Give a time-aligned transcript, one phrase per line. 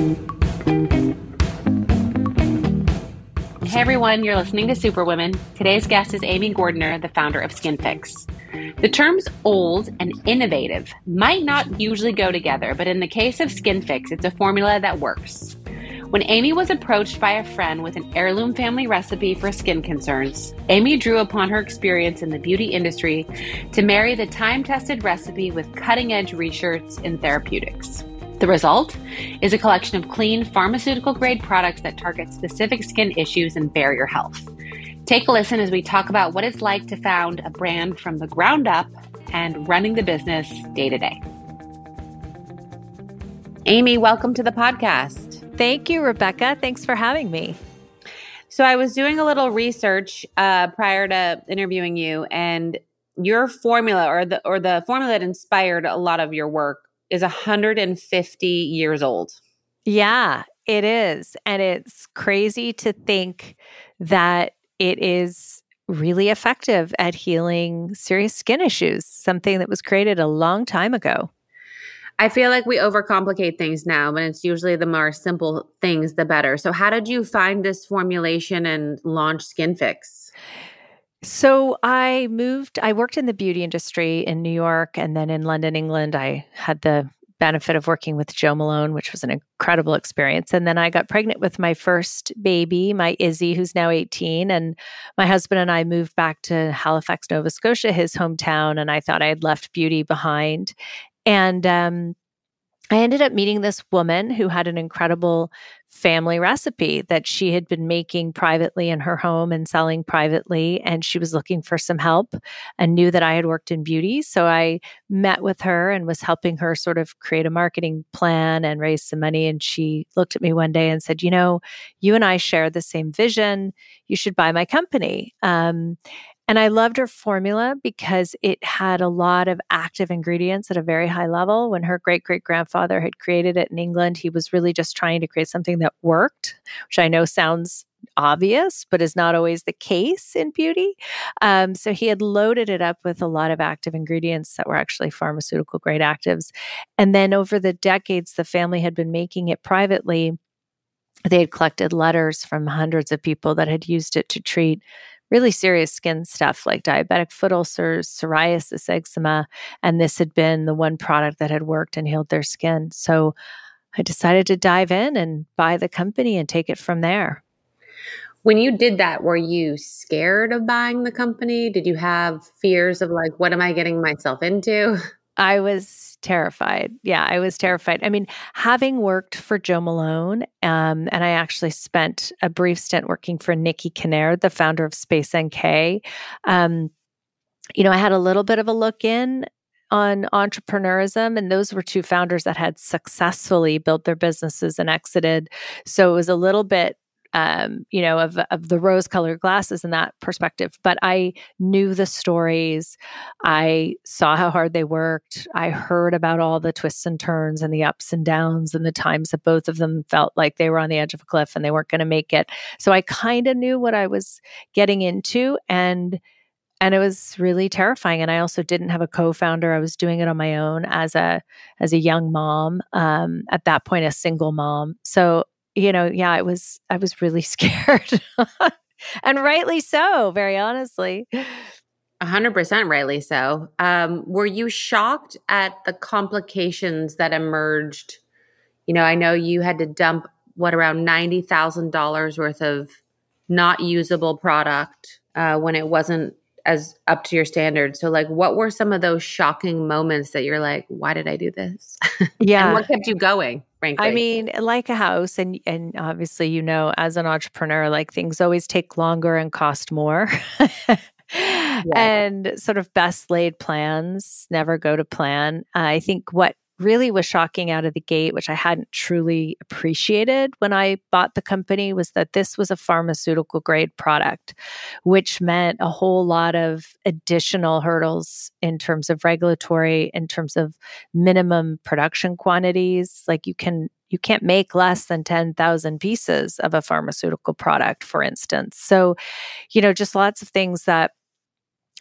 [0.00, 0.08] Hey
[3.74, 5.34] everyone, you're listening to Superwomen.
[5.56, 8.26] Today's guest is Amy Gordinier, the founder of SkinFix.
[8.80, 13.50] The terms old and innovative might not usually go together, but in the case of
[13.50, 15.58] SkinFix, it's a formula that works.
[16.08, 20.54] When Amy was approached by a friend with an heirloom family recipe for skin concerns,
[20.70, 23.26] Amy drew upon her experience in the beauty industry
[23.72, 28.02] to marry the time tested recipe with cutting edge research in therapeutics.
[28.40, 28.96] The result
[29.42, 34.06] is a collection of clean, pharmaceutical grade products that target specific skin issues and barrier
[34.06, 34.48] health.
[35.04, 38.16] Take a listen as we talk about what it's like to found a brand from
[38.16, 38.86] the ground up
[39.34, 41.20] and running the business day to day.
[43.66, 45.58] Amy, welcome to the podcast.
[45.58, 46.56] Thank you, Rebecca.
[46.62, 47.54] Thanks for having me.
[48.48, 52.78] So, I was doing a little research uh, prior to interviewing you, and
[53.16, 56.78] your formula or the or the formula that inspired a lot of your work
[57.10, 59.32] is 150 years old.
[59.84, 61.36] Yeah, it is.
[61.46, 63.56] And it's crazy to think
[63.98, 70.26] that it is really effective at healing serious skin issues, something that was created a
[70.26, 71.30] long time ago.
[72.20, 76.26] I feel like we overcomplicate things now, but it's usually the more simple things, the
[76.26, 76.58] better.
[76.58, 80.30] So, how did you find this formulation and launch SkinFix?
[81.22, 85.42] So, I moved, I worked in the beauty industry in New York and then in
[85.42, 86.16] London, England.
[86.16, 90.54] I had the benefit of working with Jo Malone, which was an incredible experience.
[90.54, 94.50] And then I got pregnant with my first baby, my Izzy, who's now 18.
[94.50, 94.78] And
[95.18, 98.80] my husband and I moved back to Halifax, Nova Scotia, his hometown.
[98.80, 100.74] And I thought I had left beauty behind.
[101.26, 102.14] And um,
[102.92, 105.52] I ended up meeting this woman who had an incredible
[105.88, 110.80] family recipe that she had been making privately in her home and selling privately.
[110.82, 112.34] And she was looking for some help
[112.78, 114.22] and knew that I had worked in beauty.
[114.22, 118.64] So I met with her and was helping her sort of create a marketing plan
[118.64, 119.46] and raise some money.
[119.46, 121.60] And she looked at me one day and said, You know,
[122.00, 123.72] you and I share the same vision.
[124.08, 125.34] You should buy my company.
[125.42, 125.96] Um,
[126.50, 130.82] and I loved her formula because it had a lot of active ingredients at a
[130.82, 131.70] very high level.
[131.70, 135.20] When her great great grandfather had created it in England, he was really just trying
[135.20, 139.72] to create something that worked, which I know sounds obvious, but is not always the
[139.72, 140.94] case in beauty.
[141.40, 144.74] Um, so he had loaded it up with a lot of active ingredients that were
[144.74, 146.50] actually pharmaceutical grade actives.
[146.98, 150.36] And then over the decades, the family had been making it privately.
[151.28, 154.82] They had collected letters from hundreds of people that had used it to treat
[155.30, 159.46] really serious skin stuff like diabetic foot ulcers, psoriasis, eczema.
[159.82, 162.90] And this had been the one product that had worked and healed their skin.
[162.90, 163.34] So
[163.96, 167.42] I decided to dive in and buy the company and take it from there.
[168.42, 171.70] When you did that, were you scared of buying the company?
[171.70, 174.98] Did you have fears of like, what am I getting myself into?
[175.40, 176.92] I was terrified.
[177.02, 178.00] Yeah, I was terrified.
[178.02, 183.08] I mean, having worked for Jo Malone, um, and I actually spent a brief stint
[183.08, 186.04] working for Nikki Kinnaird, the founder of Space NK.
[186.44, 186.90] Um,
[187.74, 189.46] you know, I had a little bit of a look in
[189.90, 195.48] on entrepreneurism, and those were two founders that had successfully built their businesses and exited.
[195.86, 196.98] So it was a little bit
[197.32, 200.78] um, you know, of of the rose colored glasses in that perspective.
[200.82, 202.96] But I knew the stories.
[203.44, 205.46] I saw how hard they worked.
[205.54, 208.92] I heard about all the twists and turns and the ups and downs and the
[208.92, 211.54] times that both of them felt like they were on the edge of a cliff
[211.54, 212.50] and they weren't going to make it.
[212.78, 214.40] So I kind of knew what I was
[214.74, 216.20] getting into and
[216.80, 220.20] and it was really terrifying and i also didn't have a co-founder i was doing
[220.20, 221.42] it on my own as a
[221.78, 226.30] as a young mom um, at that point a single mom so you know, yeah,
[226.30, 228.20] I was I was really scared.
[229.22, 231.26] and rightly so, very honestly.
[232.22, 233.68] 100% rightly so.
[233.78, 238.18] Um, were you shocked at the complications that emerged?
[238.86, 242.90] You know, I know you had to dump what around $90,000 worth of
[243.48, 246.34] not usable product uh, when it wasn't
[246.66, 247.98] as up to your standards.
[247.98, 251.36] So, like, what were some of those shocking moments that you're like, why did I
[251.36, 251.98] do this?
[252.38, 252.66] Yeah.
[252.66, 253.62] and what kept you going?
[253.80, 254.06] Frankly.
[254.06, 258.40] I mean, like a house, and and obviously, you know, as an entrepreneur, like things
[258.40, 260.28] always take longer and cost more.
[261.34, 261.82] yeah.
[261.94, 265.64] And sort of best laid plans never go to plan.
[265.74, 270.54] I think what really was shocking out of the gate, which I hadn't truly appreciated
[270.58, 274.54] when I bought the company, was that this was a pharmaceutical grade product,
[275.04, 280.76] which meant a whole lot of additional hurdles in terms of regulatory, in terms of
[281.14, 283.22] minimum production quantities.
[283.28, 288.24] Like you can you can't make less than 10,000 pieces of a pharmaceutical product, for
[288.24, 288.76] instance.
[288.76, 289.14] So,
[289.70, 291.12] you know, just lots of things that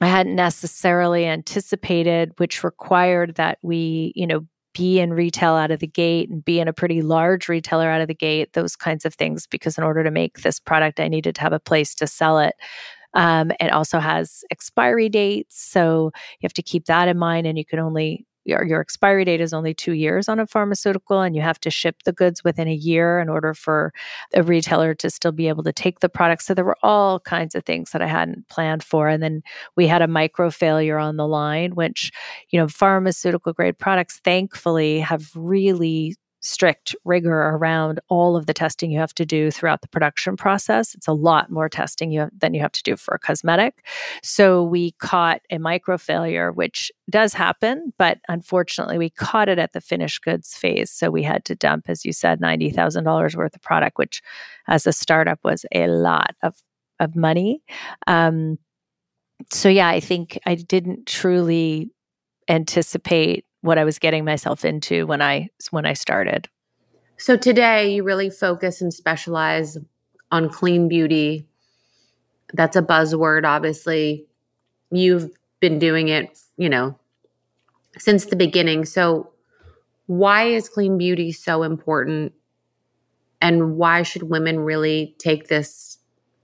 [0.02, 5.80] I hadn't necessarily anticipated, which required that we, you know, be in retail out of
[5.80, 9.06] the gate and be in a pretty large retailer out of the gate, those kinds
[9.06, 9.48] of things.
[9.48, 12.40] Because in order to make this product, I needed to have a place to sell
[12.40, 12.56] it.
[13.14, 15.60] Um, it also has expiry dates.
[15.60, 17.48] So you have to keep that in mind.
[17.48, 21.22] And you can only your, your expiry date is only two years on a pharmaceutical,
[21.22, 23.94] and you have to ship the goods within a year in order for
[24.34, 26.44] a retailer to still be able to take the product.
[26.44, 29.08] So there were all kinds of things that I hadn't planned for.
[29.08, 29.42] And then
[29.76, 32.12] we had a micro failure on the line, which,
[32.50, 38.92] you know, pharmaceutical grade products thankfully have really strict rigor around all of the testing
[38.92, 40.96] you have to do throughout the production process.
[40.96, 43.86] It's a lot more testing you have, than you have to do for a cosmetic.
[44.24, 49.74] So we caught a micro failure, which does happen, but unfortunately, we caught it at
[49.74, 50.92] the finished goods phase.
[50.92, 54.22] So we had to dump, as you said, ninety thousand dollars worth of product, which,
[54.68, 56.56] as a startup, was a lot of
[57.00, 57.64] of money.
[58.08, 58.60] Um,
[59.52, 61.92] so yeah, I think I didn't truly
[62.50, 66.48] anticipate what I was getting myself into when I when I started.
[67.18, 69.78] So today you really focus and specialize
[70.32, 71.48] on clean beauty.
[72.54, 74.26] That's a buzzword obviously.
[74.92, 75.30] You've
[75.60, 76.98] been doing it, you know,
[77.98, 78.86] since the beginning.
[78.86, 79.32] So
[80.08, 82.34] why is clean beauty so important
[83.42, 85.98] and why should women really take this,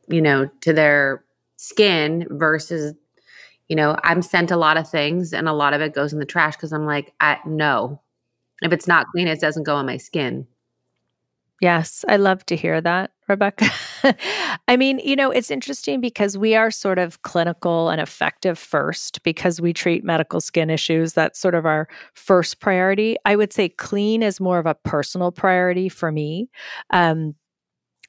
[0.07, 1.23] you know, to their
[1.57, 2.93] skin versus
[3.67, 6.19] you know, I'm sent a lot of things and a lot of it goes in
[6.19, 8.01] the trash because I'm like, I no.
[8.61, 10.47] If it's not clean, it doesn't go on my skin.
[11.61, 13.69] Yes, I love to hear that, Rebecca.
[14.67, 19.23] I mean, you know, it's interesting because we are sort of clinical and effective first
[19.23, 21.13] because we treat medical skin issues.
[21.13, 23.15] That's sort of our first priority.
[23.23, 26.49] I would say clean is more of a personal priority for me.
[26.89, 27.35] Um,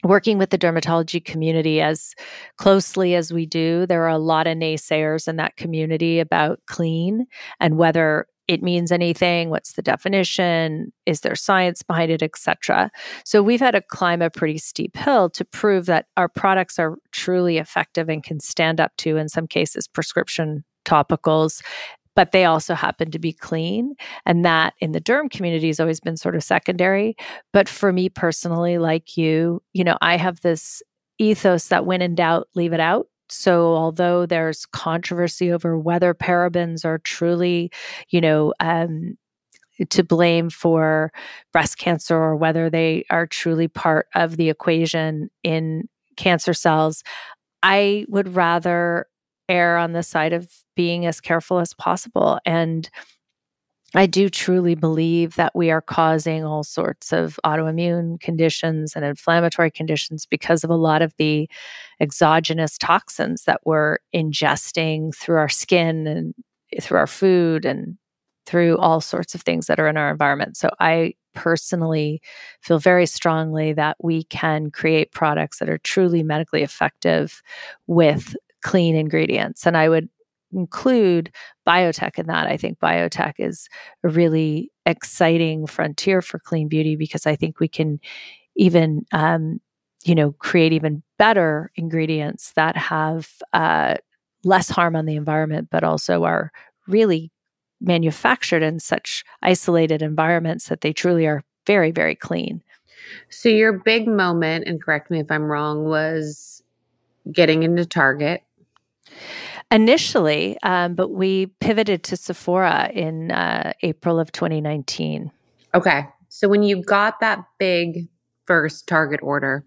[0.04, 2.14] working with the dermatology community as
[2.56, 7.26] closely as we do, there are a lot of naysayers in that community about clean
[7.60, 12.90] and whether it means anything what's the definition is there science behind it etc
[13.24, 16.96] so we've had to climb a pretty steep hill to prove that our products are
[17.12, 21.62] truly effective and can stand up to in some cases prescription topicals
[22.16, 23.94] but they also happen to be clean.
[24.24, 27.14] And that in the derm community has always been sort of secondary.
[27.52, 30.82] But for me personally, like you, you know, I have this
[31.18, 33.06] ethos that when in doubt, leave it out.
[33.28, 37.72] So, although there's controversy over whether parabens are truly,
[38.10, 39.16] you know, um,
[39.90, 41.12] to blame for
[41.52, 47.02] breast cancer or whether they are truly part of the equation in cancer cells,
[47.62, 49.06] I would rather
[49.48, 52.38] err on the side of being as careful as possible.
[52.44, 52.88] And
[53.94, 59.70] I do truly believe that we are causing all sorts of autoimmune conditions and inflammatory
[59.70, 61.48] conditions because of a lot of the
[62.00, 66.34] exogenous toxins that we're ingesting through our skin and
[66.80, 67.96] through our food and
[68.44, 70.56] through all sorts of things that are in our environment.
[70.56, 72.20] So I personally
[72.60, 77.42] feel very strongly that we can create products that are truly medically effective
[77.86, 79.64] with clean ingredients.
[79.64, 80.08] And I would
[80.52, 81.32] include
[81.66, 82.48] biotech in that.
[82.48, 83.68] I think biotech is
[84.02, 88.00] a really exciting frontier for clean beauty because I think we can
[88.56, 89.60] even, um,
[90.04, 93.94] you know, create even better ingredients that have uh,
[94.42, 96.50] less harm on the environment, but also are
[96.88, 97.30] really
[97.80, 102.62] manufactured in such isolated environments that they truly are very, very clean.
[103.30, 106.64] So, your big moment, and correct me if I'm wrong, was
[107.32, 108.42] getting into Target
[109.70, 115.30] Initially, um, but we pivoted to Sephora in uh, April of 2019.
[115.74, 116.06] Okay.
[116.28, 118.08] So when you got that big
[118.44, 119.64] first Target order,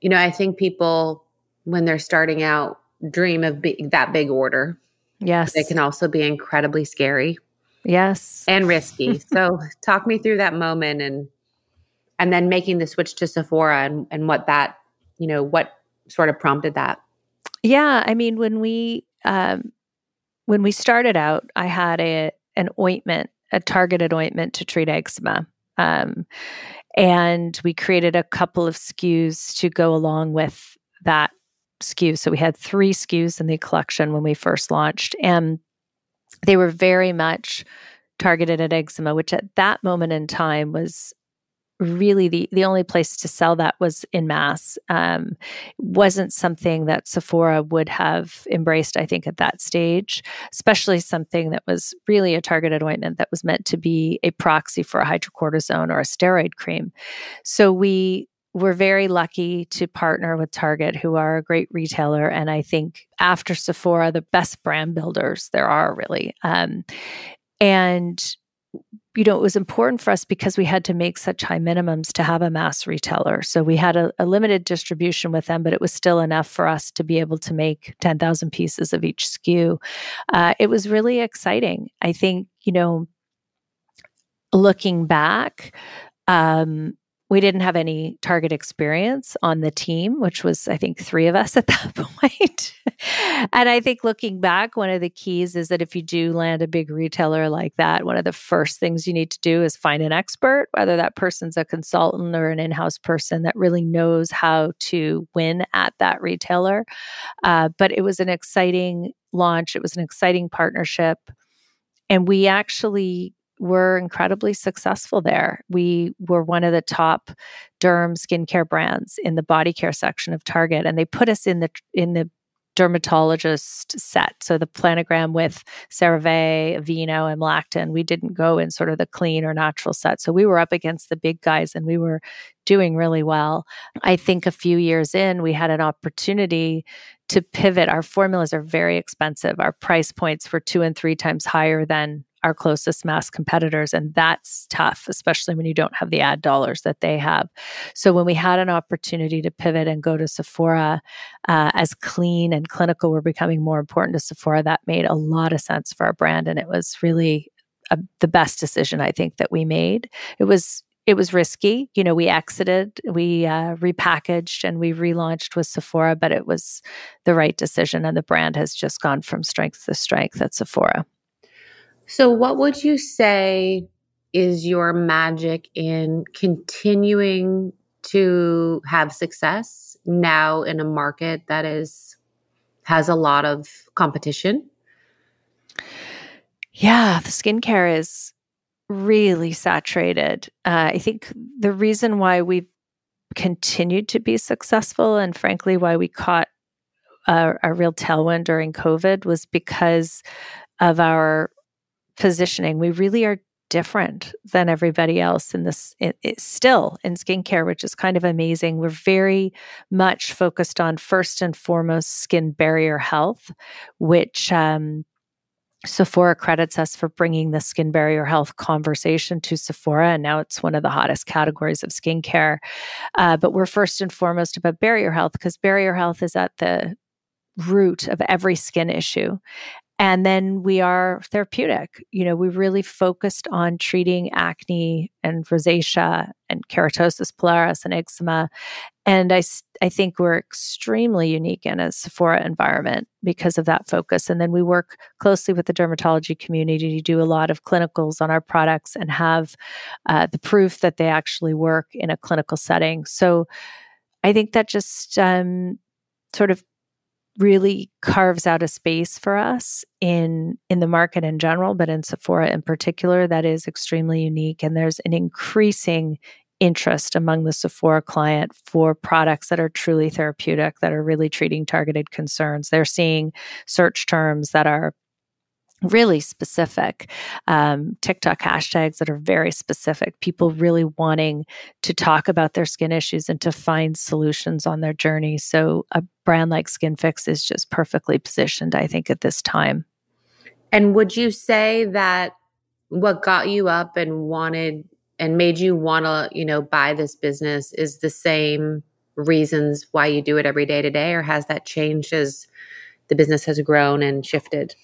[0.00, 1.24] you know, I think people,
[1.64, 2.80] when they're starting out,
[3.10, 4.78] dream of be- that big order.
[5.20, 5.56] Yes.
[5.56, 7.38] It can also be incredibly scary.
[7.84, 8.44] Yes.
[8.48, 9.18] And risky.
[9.32, 11.28] so talk me through that moment and
[12.18, 14.78] and then making the switch to Sephora and, and what that,
[15.18, 15.74] you know, what
[16.08, 17.00] sort of prompted that.
[17.62, 19.72] Yeah, I mean, when we um,
[20.46, 25.46] when we started out, I had a an ointment, a targeted ointment to treat eczema,
[25.76, 26.26] um,
[26.96, 31.30] and we created a couple of SKUs to go along with that
[31.80, 32.18] SKU.
[32.18, 35.58] So we had three SKUs in the collection when we first launched, and
[36.46, 37.64] they were very much
[38.18, 41.12] targeted at eczema, which at that moment in time was
[41.80, 45.36] really the the only place to sell that was in mass um,
[45.78, 51.62] wasn't something that sephora would have embraced i think at that stage especially something that
[51.66, 55.90] was really a targeted ointment that was meant to be a proxy for a hydrocortisone
[55.90, 56.92] or a steroid cream
[57.44, 62.28] so we were very lucky to partner with Target, who are a great retailer.
[62.28, 66.34] And I think after Sephora, the best brand builders there are really.
[66.42, 66.84] Um,
[67.60, 68.36] and
[69.16, 72.12] you know, it was important for us because we had to make such high minimums
[72.12, 73.42] to have a mass retailer.
[73.42, 76.68] So we had a, a limited distribution with them, but it was still enough for
[76.68, 79.78] us to be able to make 10,000 pieces of each SKU.
[80.32, 81.88] Uh, it was really exciting.
[82.00, 83.08] I think, you know,
[84.52, 85.74] looking back,
[86.28, 86.96] um,
[87.30, 91.34] we didn't have any target experience on the team, which was, I think, three of
[91.34, 92.74] us at that point.
[93.52, 96.62] and I think looking back, one of the keys is that if you do land
[96.62, 99.76] a big retailer like that, one of the first things you need to do is
[99.76, 103.84] find an expert, whether that person's a consultant or an in house person that really
[103.84, 106.86] knows how to win at that retailer.
[107.42, 111.18] Uh, but it was an exciting launch, it was an exciting partnership.
[112.10, 115.64] And we actually were incredibly successful there.
[115.68, 117.30] We were one of the top
[117.80, 121.60] derm skincare brands in the body care section of Target, and they put us in
[121.60, 122.30] the in the
[122.78, 124.36] dermatologist set.
[124.40, 127.88] So the planogram with CeraVe, Aveeno, and AmLactin.
[127.88, 130.20] We didn't go in sort of the clean or natural set.
[130.20, 132.20] So we were up against the big guys and we were
[132.66, 133.66] doing really well.
[134.02, 136.84] I think a few years in, we had an opportunity
[137.30, 137.88] to pivot.
[137.88, 139.58] Our formulas are very expensive.
[139.58, 143.92] Our price points were two and three times higher than our closest mass competitors.
[143.92, 147.48] And that's tough, especially when you don't have the ad dollars that they have.
[147.94, 151.00] So when we had an opportunity to pivot and go to Sephora,
[151.48, 155.52] uh, as clean and clinical were becoming more important to Sephora, that made a lot
[155.52, 156.48] of sense for our brand.
[156.48, 157.50] And it was really
[157.90, 160.10] a, the best decision I think that we made.
[160.38, 161.88] It was it was risky.
[161.94, 166.82] You know, we exited, we uh, repackaged, and we relaunched with Sephora, but it was
[167.24, 168.04] the right decision.
[168.04, 171.06] And the brand has just gone from strength to strength at Sephora.
[172.08, 173.86] So, what would you say
[174.32, 177.74] is your magic in continuing
[178.04, 182.16] to have success now in a market that is
[182.84, 184.70] has a lot of competition?
[186.72, 188.32] Yeah, the skincare is
[188.88, 190.48] really saturated.
[190.64, 192.68] Uh, I think the reason why we've
[193.34, 196.48] continued to be successful, and frankly, why we caught
[197.26, 200.22] a, a real tailwind during COVID, was because
[200.80, 201.50] of our
[202.18, 202.78] positioning.
[202.78, 207.84] We really are different than everybody else in this it, it, still in skincare which
[207.84, 209.52] is kind of amazing we're very
[209.90, 213.50] much focused on first and foremost skin barrier health
[213.98, 215.04] which um,
[215.86, 220.60] Sephora credits us for bringing the skin barrier health conversation to Sephora, and now it's
[220.60, 222.58] one of the hottest categories of skincare.
[223.16, 226.96] Uh, but we're first and foremost about barrier health because barrier health is at the
[227.68, 229.38] root of every skin issue.
[230.00, 232.04] And then we are therapeutic.
[232.12, 238.48] You know, we really focused on treating acne and rosacea and keratosis pilaris and eczema.
[239.04, 239.42] And I,
[239.82, 244.30] I think we're extremely unique in a Sephora environment because of that focus.
[244.30, 248.20] And then we work closely with the dermatology community to do a lot of clinicals
[248.20, 249.56] on our products and have
[250.08, 253.04] uh, the proof that they actually work in a clinical setting.
[253.04, 253.46] So
[254.22, 255.78] I think that just um,
[256.34, 256.62] sort of
[257.38, 262.02] really carves out a space for us in in the market in general but in
[262.02, 264.62] Sephora in particular that is extremely unique.
[264.62, 266.18] And there's an increasing
[266.60, 271.64] interest among the Sephora client for products that are truly therapeutic that are really treating
[271.64, 272.70] targeted concerns.
[272.70, 273.32] They're seeing
[273.66, 274.92] search terms that are
[275.82, 277.10] really specific
[277.46, 281.44] um, TikTok hashtags that are very specific, people really wanting
[281.82, 285.38] to talk about their skin issues and to find solutions on their journey.
[285.38, 289.84] So, a brand like SkinFix is just perfectly positioned, I think, at this time.
[290.72, 292.32] And would you say that
[292.88, 297.14] what got you up and wanted and made you want to, you know, buy this
[297.14, 298.82] business is the same
[299.16, 302.46] reasons why you do it every day today, or has that changed as
[303.08, 304.74] the business has grown and shifted?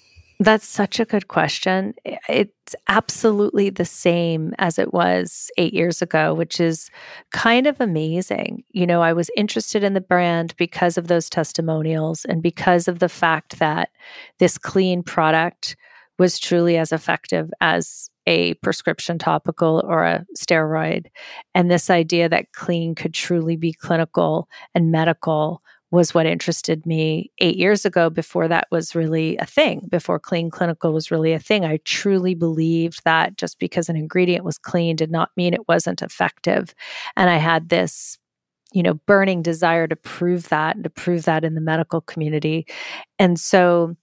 [0.40, 1.94] That's such a good question.
[2.28, 6.90] It's absolutely the same as it was eight years ago, which is
[7.30, 8.64] kind of amazing.
[8.70, 12.98] You know, I was interested in the brand because of those testimonials and because of
[12.98, 13.90] the fact that
[14.38, 15.76] this clean product
[16.18, 21.06] was truly as effective as a prescription topical or a steroid.
[21.54, 27.30] And this idea that clean could truly be clinical and medical was what interested me
[27.38, 31.38] eight years ago before that was really a thing, before clean clinical was really a
[31.38, 31.64] thing.
[31.64, 36.02] I truly believed that just because an ingredient was clean did not mean it wasn't
[36.02, 36.74] effective.
[37.16, 38.18] And I had this
[38.72, 42.66] you know burning desire to prove that and to prove that in the medical community
[43.18, 43.96] and so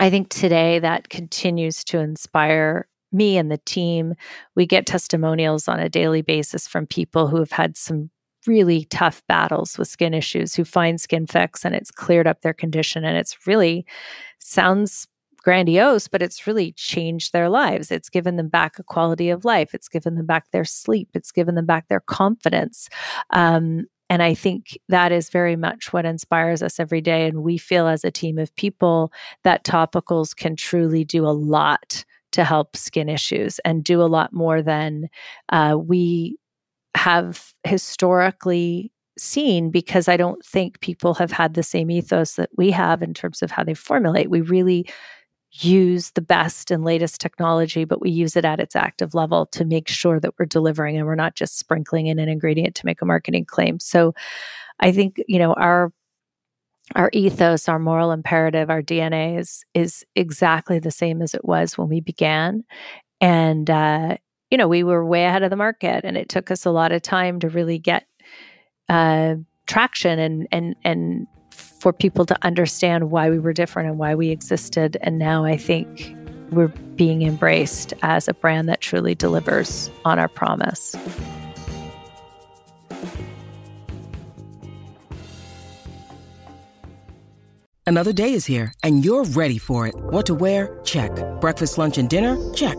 [0.00, 4.14] i think today that continues to inspire me and the team
[4.56, 8.10] we get testimonials on a daily basis from people who have had some
[8.46, 13.04] really tough battles with skin issues who find SkinFix and it's cleared up their condition
[13.04, 13.86] and it's really
[14.38, 15.06] sounds
[15.44, 17.90] grandiose, but it's really changed their lives.
[17.90, 19.74] It's given them back a quality of life.
[19.74, 21.10] It's given them back their sleep.
[21.14, 22.88] It's given them back their confidence.
[23.30, 27.26] Um, and I think that is very much what inspires us every day.
[27.26, 29.12] And we feel as a team of people
[29.44, 34.32] that topicals can truly do a lot to help skin issues and do a lot
[34.32, 35.08] more than
[35.50, 36.36] uh, we
[36.94, 42.70] have historically seen because I don't think people have had the same ethos that we
[42.72, 44.30] have in terms of how they formulate.
[44.30, 44.88] We really
[45.60, 49.64] use the best and latest technology, but we use it at its active level to
[49.64, 53.00] make sure that we're delivering and we're not just sprinkling in an ingredient to make
[53.00, 53.78] a marketing claim.
[53.78, 54.14] So
[54.80, 55.92] I think, you know, our
[56.96, 61.78] our ethos, our moral imperative, our DNA is is exactly the same as it was
[61.78, 62.64] when we began.
[63.20, 64.16] And uh,
[64.54, 66.92] you know, we were way ahead of the market and it took us a lot
[66.92, 68.06] of time to really get
[68.88, 69.34] uh,
[69.66, 74.30] traction and and and for people to understand why we were different and why we
[74.30, 74.96] existed.
[75.00, 76.14] And now I think
[76.52, 80.94] we're being embraced as a brand that truly delivers on our promise.
[87.88, 89.96] Another day is here and you're ready for it.
[89.96, 90.78] What to wear?
[90.84, 91.10] Check.
[91.40, 92.38] Breakfast, lunch, and dinner?
[92.54, 92.78] Check.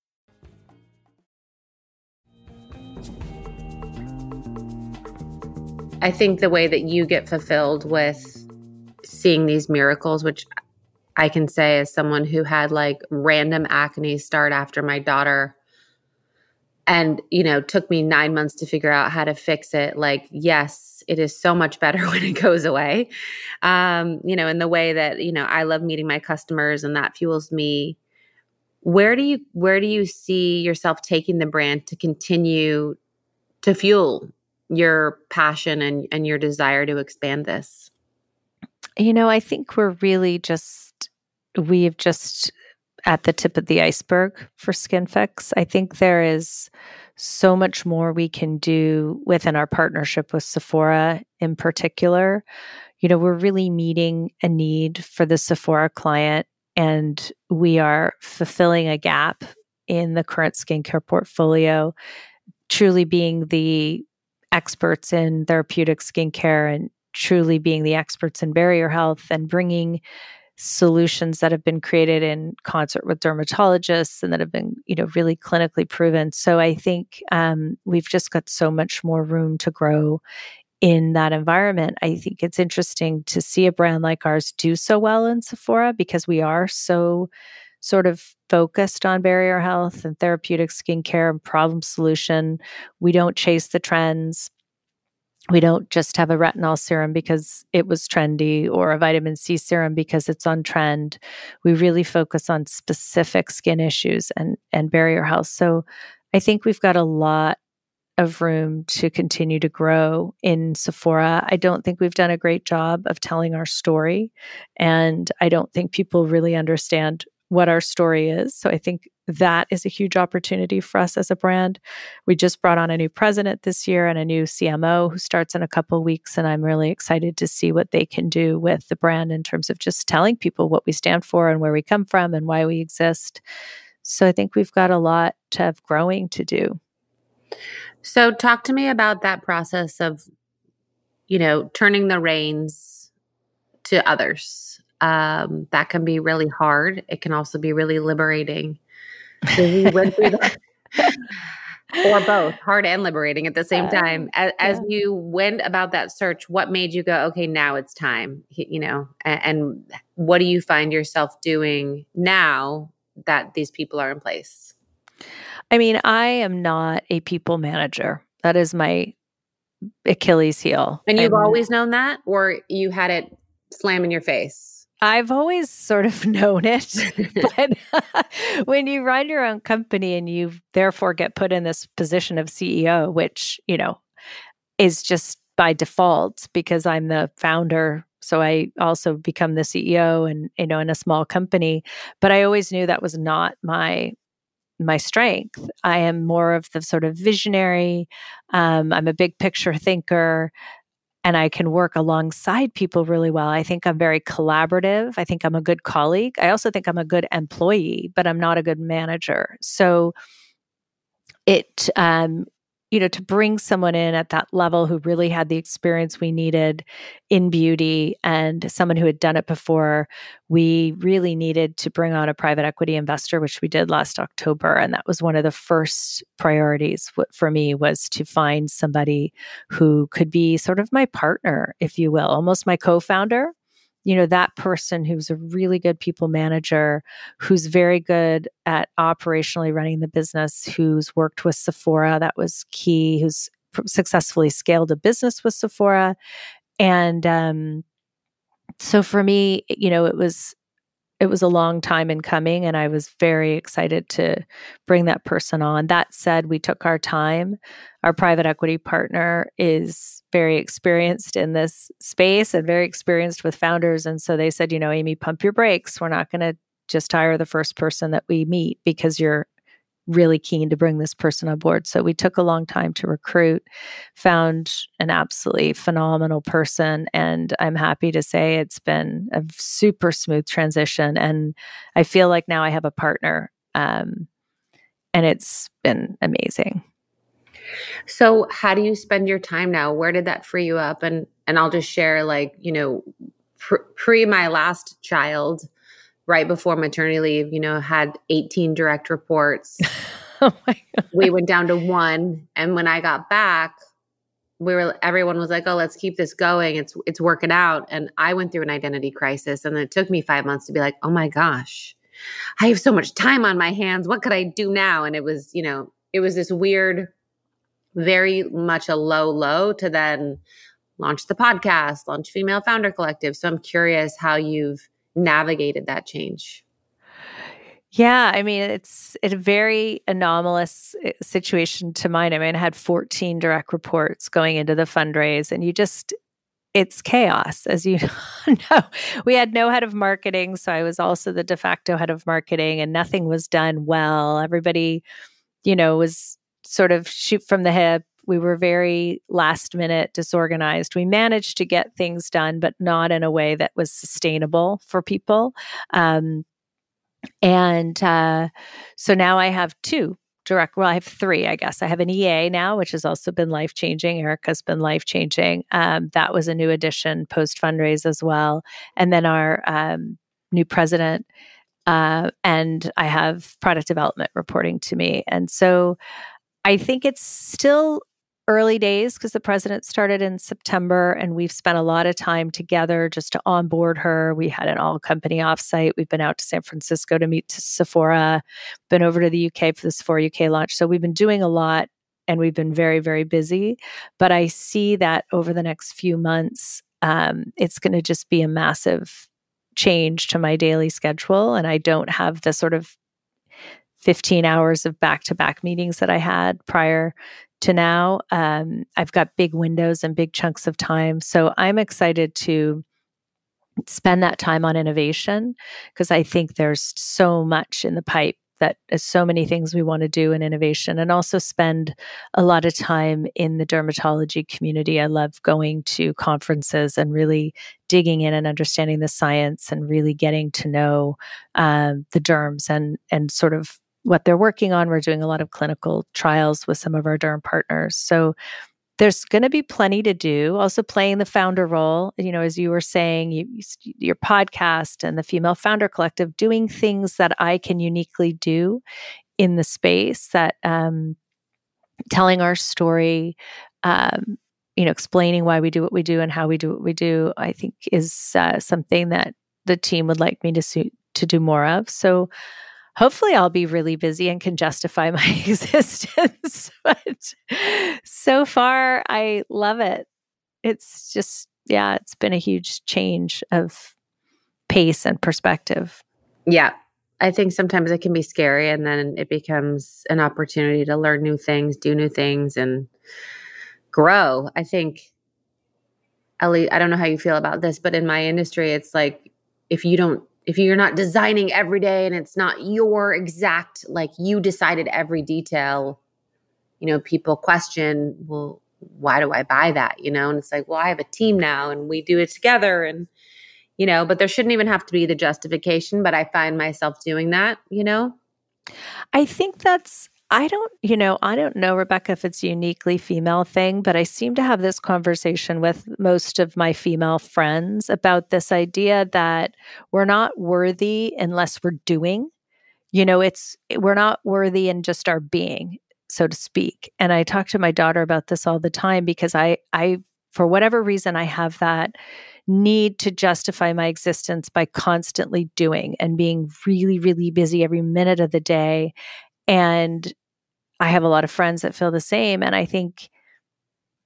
[6.01, 8.47] I think the way that you get fulfilled with
[9.05, 10.47] seeing these miracles, which
[11.15, 15.55] I can say as someone who had like random acne start after my daughter
[16.87, 20.27] and you know took me 9 months to figure out how to fix it like
[20.31, 23.07] yes it is so much better when it goes away.
[23.61, 26.95] Um you know in the way that you know I love meeting my customers and
[26.95, 27.97] that fuels me.
[28.79, 32.95] Where do you where do you see yourself taking the brand to continue
[33.61, 34.31] to fuel
[34.71, 37.91] your passion and, and your desire to expand this?
[38.97, 41.09] You know, I think we're really just,
[41.57, 42.51] we've just
[43.05, 45.53] at the tip of the iceberg for SkinFix.
[45.57, 46.69] I think there is
[47.15, 52.43] so much more we can do within our partnership with Sephora in particular.
[52.99, 58.87] You know, we're really meeting a need for the Sephora client, and we are fulfilling
[58.87, 59.43] a gap
[59.87, 61.93] in the current skincare portfolio,
[62.69, 64.05] truly being the
[64.51, 70.01] experts in therapeutic skincare and truly being the experts in barrier health and bringing
[70.57, 75.07] solutions that have been created in concert with dermatologists and that have been you know
[75.15, 76.31] really clinically proven.
[76.31, 80.21] So i think um, we've just got so much more room to grow
[80.79, 81.97] in that environment.
[82.01, 85.93] I think it's interesting to see a brand like ours do so well in sephora
[85.93, 87.29] because we are so
[87.81, 92.59] sort of focused on barrier health and therapeutic skincare and problem solution.
[92.99, 94.49] We don't chase the trends.
[95.49, 99.57] We don't just have a retinol serum because it was trendy or a vitamin C
[99.57, 101.17] serum because it's on trend.
[101.63, 105.47] We really focus on specific skin issues and, and barrier health.
[105.47, 105.83] So
[106.33, 107.57] I think we've got a lot
[108.17, 111.45] of room to continue to grow in Sephora.
[111.49, 114.31] I don't think we've done a great job of telling our story.
[114.77, 118.55] And I don't think people really understand what our story is.
[118.55, 121.81] So I think that is a huge opportunity for us as a brand.
[122.25, 125.53] We just brought on a new president this year and a new CMO who starts
[125.53, 128.87] in a couple weeks and I'm really excited to see what they can do with
[128.87, 131.81] the brand in terms of just telling people what we stand for and where we
[131.81, 133.41] come from and why we exist.
[134.01, 136.79] So I think we've got a lot of growing to do.
[138.01, 140.23] So talk to me about that process of
[141.27, 143.11] you know, turning the reins
[143.85, 147.03] to others um, that can be really hard.
[147.07, 148.79] It can also be really liberating.
[149.55, 150.57] So we went through that.
[152.05, 154.65] or both hard and liberating at the same time as, yeah.
[154.65, 158.79] as, you went about that search what made you go okay now it's time you
[158.79, 162.89] know and, and what do you find yourself doing now
[163.25, 164.73] that these people are in place
[165.71, 168.23] I mean, I am not a people manager.
[168.43, 169.13] That is my
[170.05, 171.01] Achilles heel.
[171.07, 173.37] And you've always known that, or you had it
[173.71, 174.80] slam in your face?
[175.01, 176.95] I've always sort of known it.
[177.55, 177.77] but
[178.65, 182.47] when you run your own company and you therefore get put in this position of
[182.47, 183.99] CEO, which, you know,
[184.77, 188.05] is just by default because I'm the founder.
[188.21, 191.83] So I also become the CEO and, you know, in a small company.
[192.19, 194.13] But I always knew that was not my
[194.79, 195.59] my strength.
[195.83, 198.07] I am more of the sort of visionary.
[198.51, 200.51] Um, I'm a big picture thinker
[201.23, 203.47] and I can work alongside people really well.
[203.47, 205.13] I think I'm very collaborative.
[205.17, 206.35] I think I'm a good colleague.
[206.39, 209.57] I also think I'm a good employee, but I'm not a good manager.
[209.61, 210.13] So
[211.45, 212.45] it um,
[212.91, 216.31] you know, to bring someone in at that level who really had the experience we
[216.31, 216.83] needed
[217.29, 220.09] in beauty and someone who had done it before,
[220.49, 224.73] we really needed to bring on a private equity investor, which we did last October.
[224.75, 229.33] And that was one of the first priorities for me was to find somebody
[229.69, 233.53] who could be sort of my partner, if you will, almost my co-founder
[234.03, 237.03] you know that person who's a really good people manager
[237.39, 243.21] who's very good at operationally running the business who's worked with sephora that was key
[243.21, 243.49] who's
[243.85, 246.15] successfully scaled a business with sephora.
[246.79, 247.83] And um,
[248.79, 250.55] so for me you know it was
[251.21, 254.37] it was a long time in coming and I was very excited to
[254.87, 255.85] bring that person on.
[255.85, 257.57] That said, we took our time.
[258.03, 264.07] Our private equity partner is very experienced in this space and very experienced with founders.
[264.07, 266.01] And so they said, you know, Amy, pump your brakes.
[266.01, 266.57] We're not going to
[266.87, 269.45] just hire the first person that we meet because you're
[270.07, 271.87] really keen to bring this person on board.
[271.87, 273.63] So we took a long time to recruit,
[274.15, 277.07] found an absolutely phenomenal person.
[277.13, 281.17] And I'm happy to say it's been a super smooth transition.
[281.17, 281.55] And
[281.95, 283.51] I feel like now I have a partner.
[283.75, 284.27] Um,
[285.13, 286.83] and it's been amazing.
[288.05, 289.93] So, how do you spend your time now?
[289.93, 291.03] Where did that free you up?
[291.03, 293.03] And and I'll just share, like you know,
[293.95, 295.67] pre my last child,
[296.31, 299.77] right before maternity leave, you know, had 18 direct reports.
[300.41, 300.53] oh
[301.13, 302.47] we went down to one.
[302.55, 303.75] And when I got back,
[304.57, 306.77] we were everyone was like, "Oh, let's keep this going.
[306.77, 310.21] It's it's working out." And I went through an identity crisis and it took me
[310.21, 311.95] 5 months to be like, "Oh my gosh.
[312.61, 314.07] I have so much time on my hands.
[314.07, 317.07] What could I do now?" And it was, you know, it was this weird
[317.95, 320.37] very much a low low to then
[320.99, 323.35] launch the podcast, launch Female Founder Collective.
[323.35, 326.63] So I'm curious how you've navigated that change?
[327.93, 332.33] Yeah, I mean, it's it's a very anomalous eh, situation to mine.
[332.33, 336.13] I mean, I had 14 direct reports going into the fundraise, and you just
[336.73, 337.99] it's chaos, as you
[338.47, 338.81] know.
[339.25, 342.25] We had no head of marketing, so I was also the de facto head of
[342.25, 344.39] marketing, and nothing was done well.
[344.39, 345.03] Everybody,
[345.65, 350.95] you know, was sort of shoot from the hip we were very last minute disorganized.
[350.95, 355.01] We managed to get things done, but not in a way that was sustainable for
[355.01, 355.53] people.
[355.91, 356.45] Um,
[357.41, 358.47] and uh,
[358.95, 361.81] so now I have two direct, well, I have three, I guess.
[361.81, 364.21] I have an EA now, which has also been life changing.
[364.21, 365.65] Erica's been life changing.
[365.73, 368.63] Um, that was a new addition post fundraise as well.
[368.95, 370.17] And then our um,
[370.53, 371.25] new president.
[371.85, 375.25] Uh, and I have product development reporting to me.
[375.27, 375.97] And so
[376.63, 378.01] I think it's still
[378.51, 382.51] early days because the president started in September and we've spent a lot of time
[382.51, 384.33] together just to onboard her.
[384.35, 385.93] We had an all company offsite.
[385.95, 388.43] We've been out to San Francisco to meet to Sephora,
[388.89, 390.75] been over to the UK for the Sephora UK launch.
[390.75, 391.87] So we've been doing a lot
[392.27, 393.77] and we've been very, very busy.
[394.19, 398.41] But I see that over the next few months, um, it's going to just be
[398.41, 399.27] a massive
[399.75, 401.55] change to my daily schedule.
[401.55, 402.97] And I don't have the sort of
[404.01, 407.13] 15 hours of back to back meetings that I had prior
[407.61, 408.19] to now.
[408.31, 411.21] Um, I've got big windows and big chunks of time.
[411.21, 412.83] So I'm excited to
[413.87, 415.55] spend that time on innovation
[415.93, 419.81] because I think there's so much in the pipe that is so many things we
[419.81, 421.95] want to do in innovation and also spend
[422.35, 425.01] a lot of time in the dermatology community.
[425.01, 427.53] I love going to conferences and really
[427.89, 431.17] digging in and understanding the science and really getting to know
[431.55, 434.87] um, the derms and and sort of what they're working on.
[434.87, 437.95] We're doing a lot of clinical trials with some of our derm partners.
[437.95, 438.35] So
[438.97, 440.57] there's going to be plenty to do.
[440.57, 443.47] Also, playing the founder role, you know, as you were saying, you,
[443.81, 448.81] you, your podcast and the Female Founder Collective, doing things that I can uniquely do
[449.37, 451.15] in the space that um,
[452.11, 453.35] telling our story,
[453.83, 454.37] um,
[454.75, 456.93] you know, explaining why we do what we do and how we do what we
[456.93, 459.33] do, I think is uh, something that
[459.65, 461.89] the team would like me to to do more of.
[461.89, 462.29] So
[462.97, 466.71] hopefully I'll be really busy and can justify my existence.
[466.83, 467.33] but
[468.03, 470.07] so far, I love it.
[470.63, 473.95] It's just, yeah, it's been a huge change of
[474.69, 476.03] pace and perspective.
[476.45, 476.73] Yeah.
[477.19, 481.21] I think sometimes it can be scary and then it becomes an opportunity to learn
[481.21, 482.87] new things, do new things, and
[483.91, 484.49] grow.
[484.55, 485.11] I think,
[486.39, 489.31] Ellie, I don't know how you feel about this, but in my industry, it's like
[489.69, 494.11] if you don't if you're not designing every day and it's not your exact like
[494.17, 495.99] you decided every detail
[496.79, 498.61] you know people question well
[498.97, 499.99] why do i buy that?
[499.99, 502.31] You know and it's like well i have a team now and we do it
[502.31, 503.07] together and
[503.77, 507.03] you know but there shouldn't even have to be the justification but i find myself
[507.03, 508.13] doing that you know?
[509.11, 512.97] I think that's I don't, you know, I don't know, Rebecca, if it's a uniquely
[512.97, 517.89] female thing, but I seem to have this conversation with most of my female friends
[517.89, 519.55] about this idea that
[519.91, 522.29] we're not worthy unless we're doing.
[522.93, 526.91] You know, it's, we're not worthy in just our being, so to speak.
[526.97, 529.97] And I talk to my daughter about this all the time because I, I,
[530.31, 531.95] for whatever reason, I have that
[532.47, 538.21] need to justify my existence by constantly doing and being really, really busy every minute
[538.21, 538.93] of the day.
[539.47, 540.13] And
[540.81, 542.41] I have a lot of friends that feel the same.
[542.41, 543.09] And I think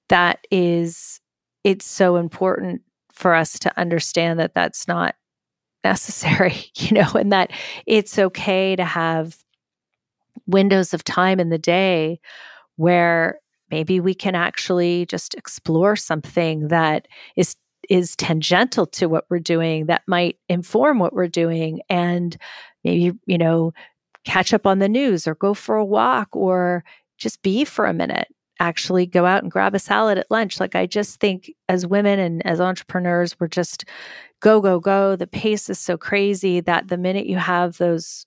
[0.09, 1.21] that is,
[1.63, 5.15] it's so important for us to understand that that's not
[5.85, 7.51] necessary, you know, and that
[7.87, 9.37] it's okay to have
[10.47, 12.19] windows of time in the day
[12.75, 13.39] where
[13.71, 17.07] maybe we can actually just explore something that
[17.37, 17.55] is
[17.87, 22.35] is tangential to what we're doing that might inform what we're doing and
[22.83, 23.71] maybe you know
[24.25, 26.83] catch up on the news or go for a walk or
[27.17, 28.27] just be for a minute.
[28.59, 30.59] Actually go out and grab a salad at lunch.
[30.59, 33.85] Like i just think as women and as entrepreneurs we're just
[34.41, 35.15] go go go.
[35.15, 38.25] The pace is so crazy that the minute you have those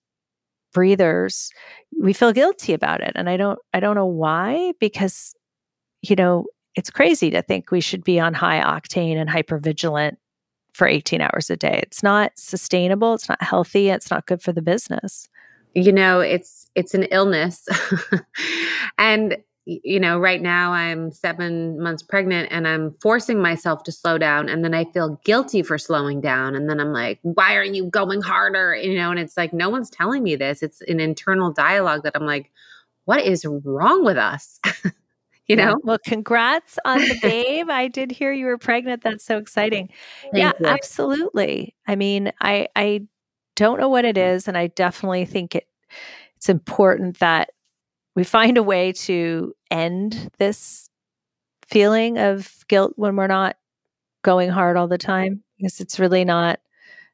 [0.73, 1.51] breathers
[2.01, 3.13] we feel guilty about it.
[3.15, 5.35] And i don't i don't know why because
[6.03, 10.19] you know it's crazy to think we should be on high octane and hyper vigilant
[10.75, 11.81] for 18 hours a day.
[11.83, 13.15] It's not sustainable.
[13.15, 13.89] It's not healthy.
[13.89, 15.29] It's not good for the business
[15.75, 17.69] you know it's it's an illness.
[18.99, 24.17] And you know right now i'm 7 months pregnant and i'm forcing myself to slow
[24.17, 27.65] down and then i feel guilty for slowing down and then i'm like why are
[27.65, 28.75] you going harder?
[28.75, 30.63] You know and it's like no one's telling me this.
[30.63, 32.51] It's an internal dialogue that i'm like
[33.05, 34.59] what is wrong with us?
[35.49, 35.79] You know?
[35.83, 37.71] Well congrats on the babe.
[37.71, 39.03] I did hear you were pregnant.
[39.03, 39.89] That's so exciting.
[40.21, 40.67] Thank yeah you.
[40.67, 41.75] absolutely.
[41.87, 43.07] I mean i i
[43.59, 45.67] don't know what it is and i definitely think it
[46.37, 47.51] it's important that
[48.15, 50.89] we find a way to end this
[51.67, 53.57] feeling of guilt when we're not
[54.23, 56.61] going hard all the time because it's really not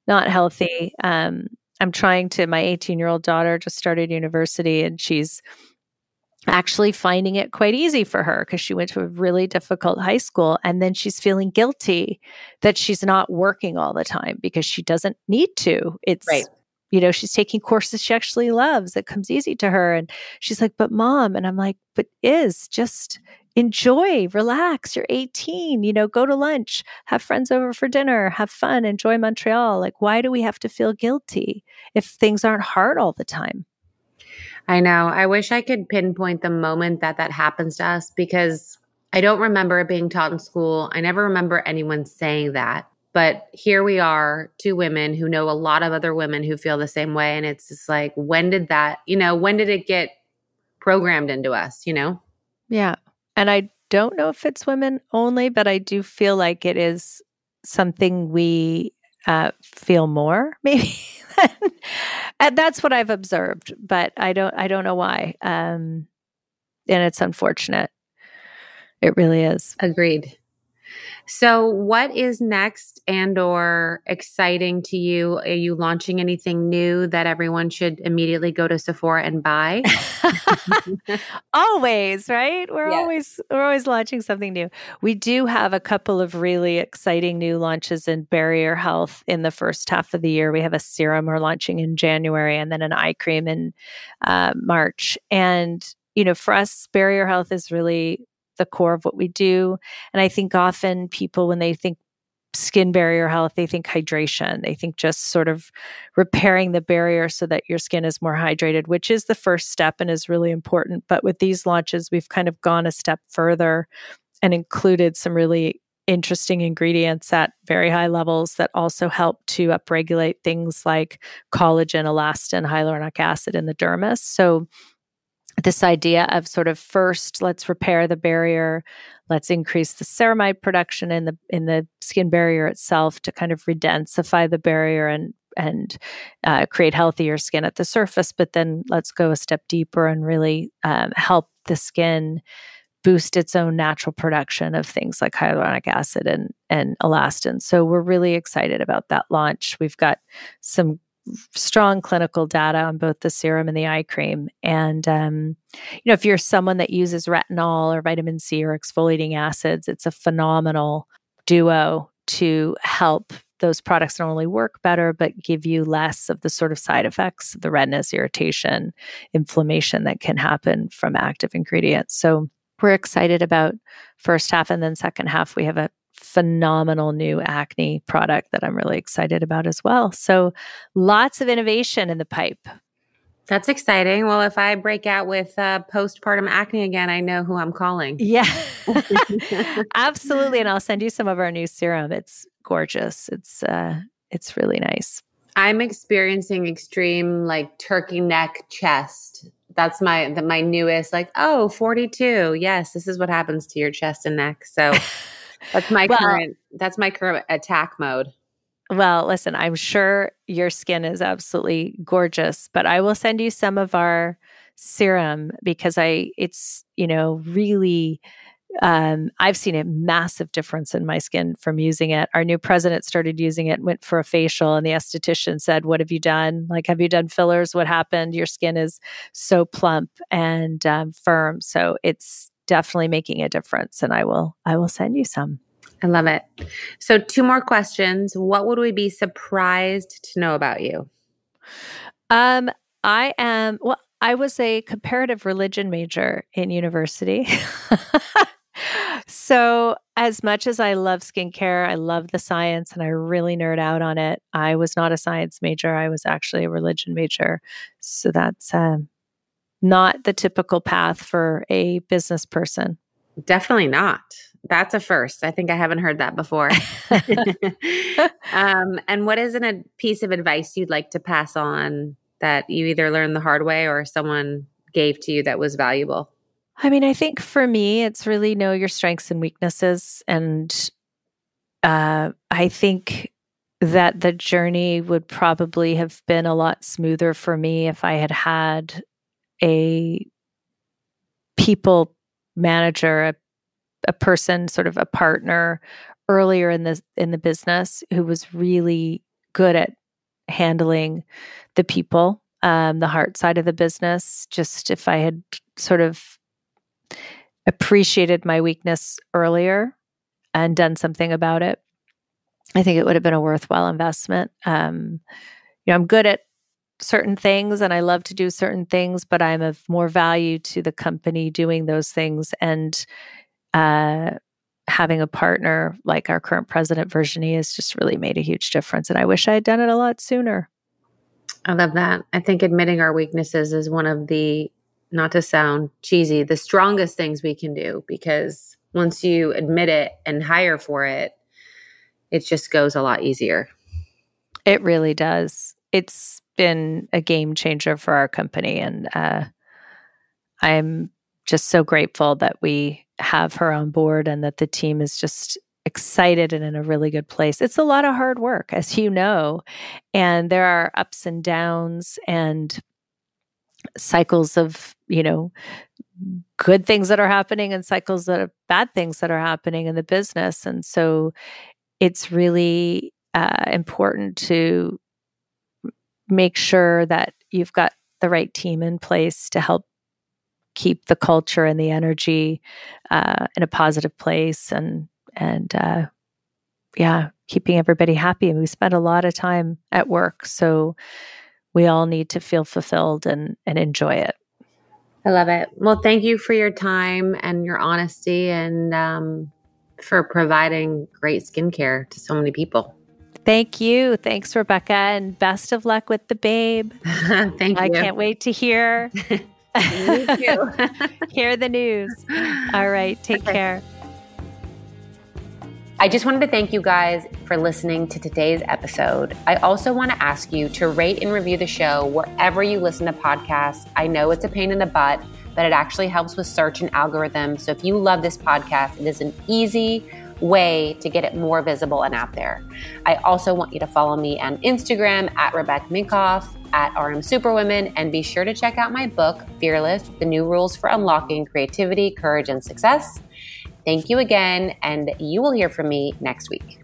[0.07, 0.93] not healthy.
[1.03, 1.47] Um,
[1.81, 5.41] i'm trying to my 18 year old daughter just started university and she's
[6.47, 10.19] actually finding it quite easy for her because she went to a really difficult high
[10.19, 12.21] school and then she's feeling guilty
[12.61, 16.47] that she's not working all the time because she doesn't need to it's right.
[16.91, 20.61] you know she's taking courses she actually loves it comes easy to her and she's
[20.61, 23.21] like but mom and i'm like but is just
[23.57, 28.51] enjoy relax you're 18 you know go to lunch have friends over for dinner have
[28.51, 32.99] fun enjoy montreal like why do we have to feel guilty if things aren't hard
[32.99, 33.65] all the time
[34.67, 35.09] I know.
[35.09, 38.79] I wish I could pinpoint the moment that that happens to us because
[39.13, 40.91] I don't remember it being taught in school.
[40.93, 42.89] I never remember anyone saying that.
[43.13, 46.77] But here we are, two women who know a lot of other women who feel
[46.77, 47.37] the same way.
[47.37, 50.11] And it's just like, when did that, you know, when did it get
[50.81, 52.21] programmed into us, you know?
[52.69, 52.97] Yeah.
[53.37, 57.23] And I don't know if it's women only, but I do feel like it is
[57.65, 58.93] something we
[59.29, 60.99] uh, feel more, maybe
[62.41, 65.35] that's what I've observed, but I don't I don't know why.
[65.43, 66.07] Um,
[66.89, 67.91] and it's unfortunate.
[69.01, 69.77] It really is.
[69.81, 70.37] Agreed.
[71.27, 75.39] So, what is next and or exciting to you?
[75.39, 79.83] Are you launching anything new that everyone should immediately go to Sephora and buy?
[81.55, 82.73] always, right?
[82.73, 82.99] We're yes.
[82.99, 84.69] always we're always launching something new.
[85.01, 89.51] We do have a couple of really exciting new launches in barrier health in the
[89.51, 90.53] first half of the year.
[90.53, 93.73] We have a serum we're launching in January, and then an eye cream in
[94.27, 95.17] uh, March.
[95.31, 99.77] And you know, for us, barrier health is really the core of what we do.
[100.13, 101.99] And I think often people, when they think
[102.55, 104.63] skin barrier health, they think hydration.
[104.63, 105.71] They think just sort of
[106.17, 109.97] repairing the barrier so that your skin is more hydrated, which is the first step
[110.01, 111.05] and is really important.
[111.09, 113.89] But with these launches, we've kind of gone a step further
[114.43, 120.35] and included some really interesting ingredients at very high levels that also help to upregulate
[120.45, 124.19] things like collagen, elastin, hyaluronic acid in the dermis.
[124.19, 124.67] So,
[125.63, 128.85] this idea of sort of first let's repair the barrier
[129.31, 133.63] let's increase the ceramide production in the in the skin barrier itself to kind of
[133.65, 135.99] redensify the barrier and and
[136.43, 140.25] uh, create healthier skin at the surface but then let's go a step deeper and
[140.25, 142.41] really um, help the skin
[143.05, 147.63] boost its own natural production of things like hyaluronic acid and and elastin.
[147.63, 149.77] So we're really excited about that launch.
[149.79, 150.19] We've got
[150.63, 150.99] some
[151.55, 154.49] strong clinical data on both the serum and the eye cream.
[154.63, 155.57] And um,
[155.93, 160.07] you know, if you're someone that uses retinol or vitamin C or exfoliating acids, it's
[160.07, 161.09] a phenomenal
[161.47, 166.51] duo to help those products not only work better but give you less of the
[166.51, 168.93] sort of side effects the redness irritation
[169.33, 172.49] inflammation that can happen from active ingredients so
[172.83, 173.75] we're excited about
[174.19, 175.89] first half and then second half we have a
[176.25, 180.11] phenomenal new acne product that I'm really excited about as well.
[180.13, 180.53] So
[180.95, 182.67] lots of innovation in the pipe.
[183.47, 184.27] That's exciting.
[184.27, 188.17] Well, if I break out with uh, postpartum acne again, I know who I'm calling.
[188.19, 188.47] Yeah,
[189.95, 190.61] absolutely.
[190.61, 192.11] And I'll send you some of our new serum.
[192.11, 193.29] It's gorgeous.
[193.29, 195.23] It's uh, it's really nice.
[195.57, 202.55] I'm experiencing extreme like turkey neck chest that's my the, my newest like oh 42
[202.55, 204.93] yes this is what happens to your chest and neck so
[205.73, 208.29] that's my well, current that's my current attack mode
[208.91, 213.79] well listen i'm sure your skin is absolutely gorgeous but i will send you some
[213.79, 214.39] of our
[214.77, 218.21] serum because i it's you know really
[218.83, 222.29] um, I've seen a massive difference in my skin from using it.
[222.35, 226.01] Our new president started using it, went for a facial, and the esthetician said, What
[226.01, 226.67] have you done?
[226.69, 227.75] Like, have you done fillers?
[227.75, 228.35] What happened?
[228.35, 228.99] Your skin is
[229.33, 231.61] so plump and um, firm.
[231.61, 234.03] So it's definitely making a difference.
[234.03, 235.61] And I will, I will send you some.
[236.03, 236.43] I love it.
[236.99, 238.35] So, two more questions.
[238.37, 241.09] What would we be surprised to know about you?
[242.29, 242.71] Um,
[243.03, 247.47] I am, well, I was a comparative religion major in university.
[249.27, 253.79] so, as much as I love skincare, I love the science and I really nerd
[253.79, 254.43] out on it.
[254.53, 255.95] I was not a science major.
[255.95, 257.61] I was actually a religion major.
[258.01, 259.09] So, that's um,
[259.85, 262.99] not the typical path for a business person.
[263.45, 264.23] Definitely not.
[264.69, 265.45] That's a first.
[265.45, 266.71] I think I haven't heard that before.
[268.53, 272.87] um, and what is a piece of advice you'd like to pass on that you
[272.87, 276.31] either learned the hard way or someone gave to you that was valuable?
[276.79, 280.23] I mean, I think for me, it's really know your strengths and weaknesses.
[280.27, 280.91] And
[281.83, 283.31] uh, I think
[283.81, 288.31] that the journey would probably have been a lot smoother for me if I had
[288.31, 289.05] had
[289.65, 290.25] a
[291.57, 292.15] people
[292.55, 293.35] manager, a,
[294.07, 295.81] a person, sort of a partner
[296.29, 299.23] earlier in the in the business who was really
[299.53, 299.93] good at
[300.49, 301.25] handling
[301.75, 304.47] the people, um, the heart side of the business.
[304.51, 305.43] Just if I had
[305.77, 306.39] sort of
[307.67, 309.97] appreciated my weakness earlier
[310.53, 311.81] and done something about it,
[312.75, 314.51] I think it would have been a worthwhile investment.
[314.67, 315.21] Um,
[315.87, 316.41] you know, I'm good at
[317.01, 320.83] certain things and I love to do certain things, but I'm of more value to
[320.83, 322.55] the company doing those things.
[322.61, 323.05] And
[323.73, 324.33] uh,
[324.89, 329.11] having a partner like our current president, Virginie, has just really made a huge difference.
[329.11, 330.69] And I wish I had done it a lot sooner.
[331.67, 332.23] I love that.
[332.33, 334.71] I think admitting our weaknesses is one of the
[335.11, 340.13] not to sound cheesy, the strongest things we can do because once you admit it
[340.27, 341.33] and hire for it,
[342.31, 343.69] it just goes a lot easier.
[344.65, 345.75] It really does.
[345.93, 348.79] It's been a game changer for our company.
[348.79, 349.45] And uh,
[350.63, 351.11] I'm
[351.47, 355.59] just so grateful that we have her on board and that the team is just
[355.85, 357.61] excited and in a really good place.
[357.61, 359.61] It's a lot of hard work, as you know,
[360.15, 362.81] and there are ups and downs and
[363.97, 365.53] cycles of you know
[366.57, 369.95] good things that are happening and cycles that are bad things that are happening in
[369.95, 371.33] the business and so
[372.01, 374.99] it's really uh, important to
[376.29, 379.85] make sure that you've got the right team in place to help
[380.75, 382.61] keep the culture and the energy
[383.11, 386.07] uh, in a positive place and and uh,
[386.97, 390.97] yeah keeping everybody happy and we spend a lot of time at work so
[391.75, 394.37] we all need to feel fulfilled and, and enjoy it.
[395.27, 395.69] I love it.
[395.77, 399.53] Well, thank you for your time and your honesty and um,
[400.01, 402.95] for providing great skincare to so many people.
[403.45, 404.17] Thank you.
[404.17, 406.93] Thanks, Rebecca, and best of luck with the babe.
[407.05, 407.77] Thank you.
[407.77, 409.11] I can't wait to hear.
[411.31, 412.25] hear the news.
[412.73, 413.21] All right.
[413.23, 413.53] Take okay.
[413.53, 413.83] care.
[415.99, 419.37] I just wanted to thank you guys for listening to today's episode.
[419.47, 423.07] I also want to ask you to rate and review the show wherever you listen
[423.07, 423.89] to podcasts.
[423.97, 425.23] I know it's a pain in the butt,
[425.55, 427.57] but it actually helps with search and algorithm.
[427.59, 430.05] So if you love this podcast, it is an easy
[430.45, 432.65] way to get it more visible and out there.
[433.07, 437.93] I also want you to follow me on Instagram at Rebecca Minkoff, at RM Superwomen,
[437.97, 442.11] and be sure to check out my book, Fearless The New Rules for Unlocking Creativity,
[442.11, 443.21] Courage, and Success.
[443.85, 446.84] Thank you again, and you will hear from me next week.